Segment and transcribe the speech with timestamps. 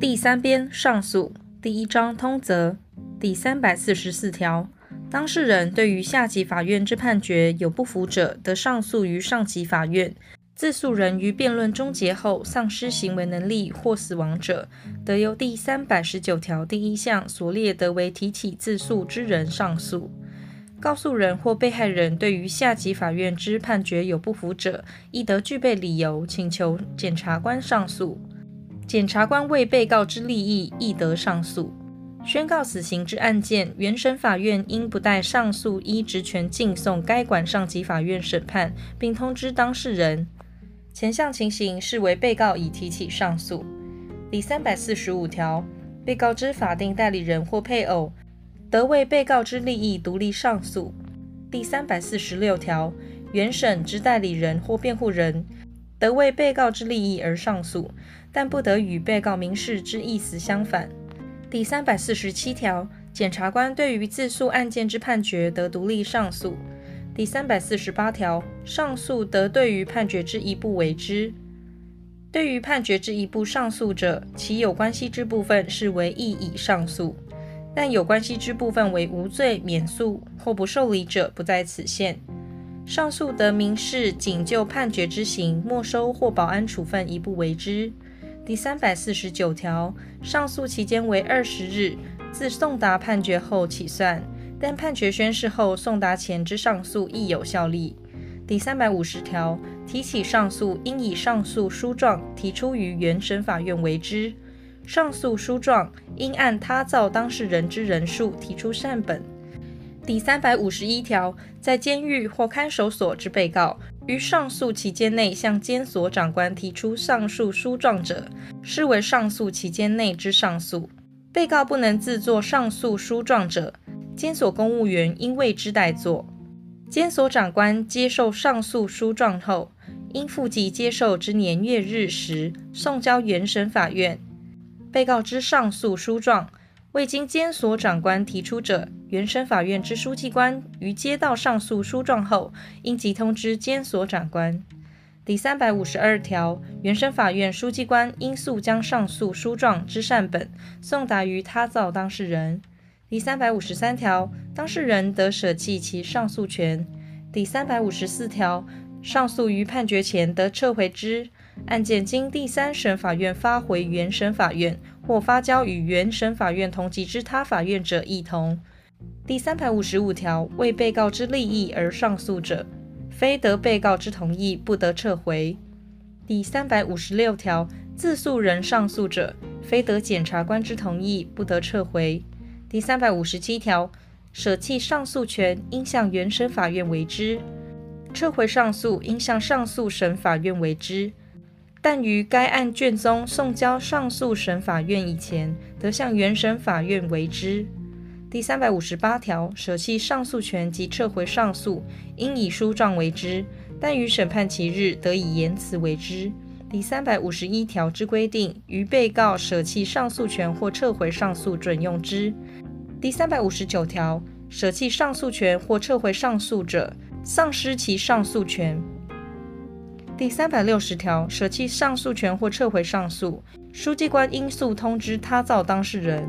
[0.00, 2.74] 第三编上诉第一章通则
[3.20, 4.66] 第三百四十四条，
[5.10, 10.14] 当事人对于下级法院之判决有不服者，得上诉于上级法院。
[10.54, 14.66] 自诉人于辩论终结后丧失行为能力或死亡者，
[15.04, 20.10] 得由第三百十九条第一项所列得为提起自诉之人上诉。
[20.80, 28.18] 告诉人或被害人对于下级法院之判决有不服者，亦得具备理由请求检察官上诉。
[28.90, 31.72] 检察官为被告之利益，亦得上诉。
[32.24, 40.26] 宣告死刑之案件，原审法院应不待上诉依职权敬送该管上级法院审判，并通知当事人。
[40.92, 43.64] 前项情形视为被告已提起上诉。
[44.28, 45.64] 第三百四十五条，
[46.04, 48.12] 被告之法定代理人或配偶，
[48.72, 50.92] 得为被告之利益独立上诉。
[51.48, 52.92] 第三百四十六条，
[53.30, 55.46] 原审之代理人或辩护人，
[55.96, 57.88] 得为被告之利益而上诉，
[58.32, 60.88] 但不得与被告民事之意思相反。
[61.50, 66.56] 第三百四十七条，检察官对于自诉案件之判决得独立上诉。
[67.14, 71.32] 第三百四十八条，上诉得对于判决之一部为之。
[72.32, 77.16] 对于判决之一部上诉者，其有关系之部分视为异议上诉；
[77.74, 82.16] 但有关系之部分为无罪、免诉或不受理者，不在此限。
[82.86, 87.92] 上诉得民事仅就判决之刑没收或保安处分一部为之。
[88.44, 91.96] 第三百四十九条，上诉期间为二十日，
[92.32, 94.22] 自送达判决后起算。
[94.58, 97.96] 但判决宣示后送达前之上诉亦有效力。
[98.46, 104.32] 第三百五十条，提起上诉应以上诉书状提出于原审法院为之。
[104.86, 109.22] 上诉书状应按他造当事人之人数提出缮本。
[110.04, 118.26] 第三百五十一条，在监狱或看守所之被告，于上诉期间内向监所长官提出上述书状者，
[118.62, 120.88] 视为上诉期间内之上诉。
[121.32, 123.72] 被告不能自作上诉书状者，
[124.16, 126.26] 监所公务员应为之代作。
[126.88, 129.70] 监所长官接受上诉书状后，
[130.12, 134.18] 应附记接受之年月日时，送交原审法院。
[134.90, 136.50] 被告之上诉书状
[136.92, 144.62] 未经监所长官提出者，原审法院之书记官于接到上诉书状后，应即通知监所长官。
[145.24, 150.48] 第三百五十二条，原审法院书记官应速将上诉书状之善本
[150.80, 152.62] 送达于他造当事人。
[153.08, 156.86] 第三百五十三条，当事人得舍弃其上诉权。
[157.32, 158.64] 第三百五十四条，
[159.02, 161.28] 上诉于判决前得撤回之。
[161.66, 168.60] 案件经第三审法院发回原审法院或发交与原审法院同级之他法院者，亦同。
[169.30, 172.66] 第三百五十五条，为被告之利益而上诉者，
[173.10, 175.56] 非得被告之同意，不得撤回。
[176.26, 179.32] 第三百五十六条，自诉人上诉者，
[179.62, 182.24] 非得检察官之同意，不得撤回。
[182.68, 183.92] 第三百五十七条，
[184.32, 187.38] 舍弃上诉权应向原审法院为之，
[188.12, 191.12] 撤回上诉应向上诉审法院为之，
[191.80, 197.64] 但于该案卷宗送交上诉审法院以前，得向原审法院为之。
[198.30, 201.82] 第三百五十八条，舍弃上诉权及撤回上诉，
[202.14, 203.44] 应以书状为之，
[203.80, 206.30] 但于审判期日，得以言辞为之。
[206.70, 212.32] 第三百五十一条之规定，于被告舍弃上诉权或撤回上诉准用之。
[213.00, 218.80] 第三百五十九条，舍弃上诉权或撤回上诉者，丧失其上诉权。
[220.16, 223.42] 第三百六十条，舍弃上诉权或撤回上诉，
[223.72, 226.28] 书记官应速通知他造当事人。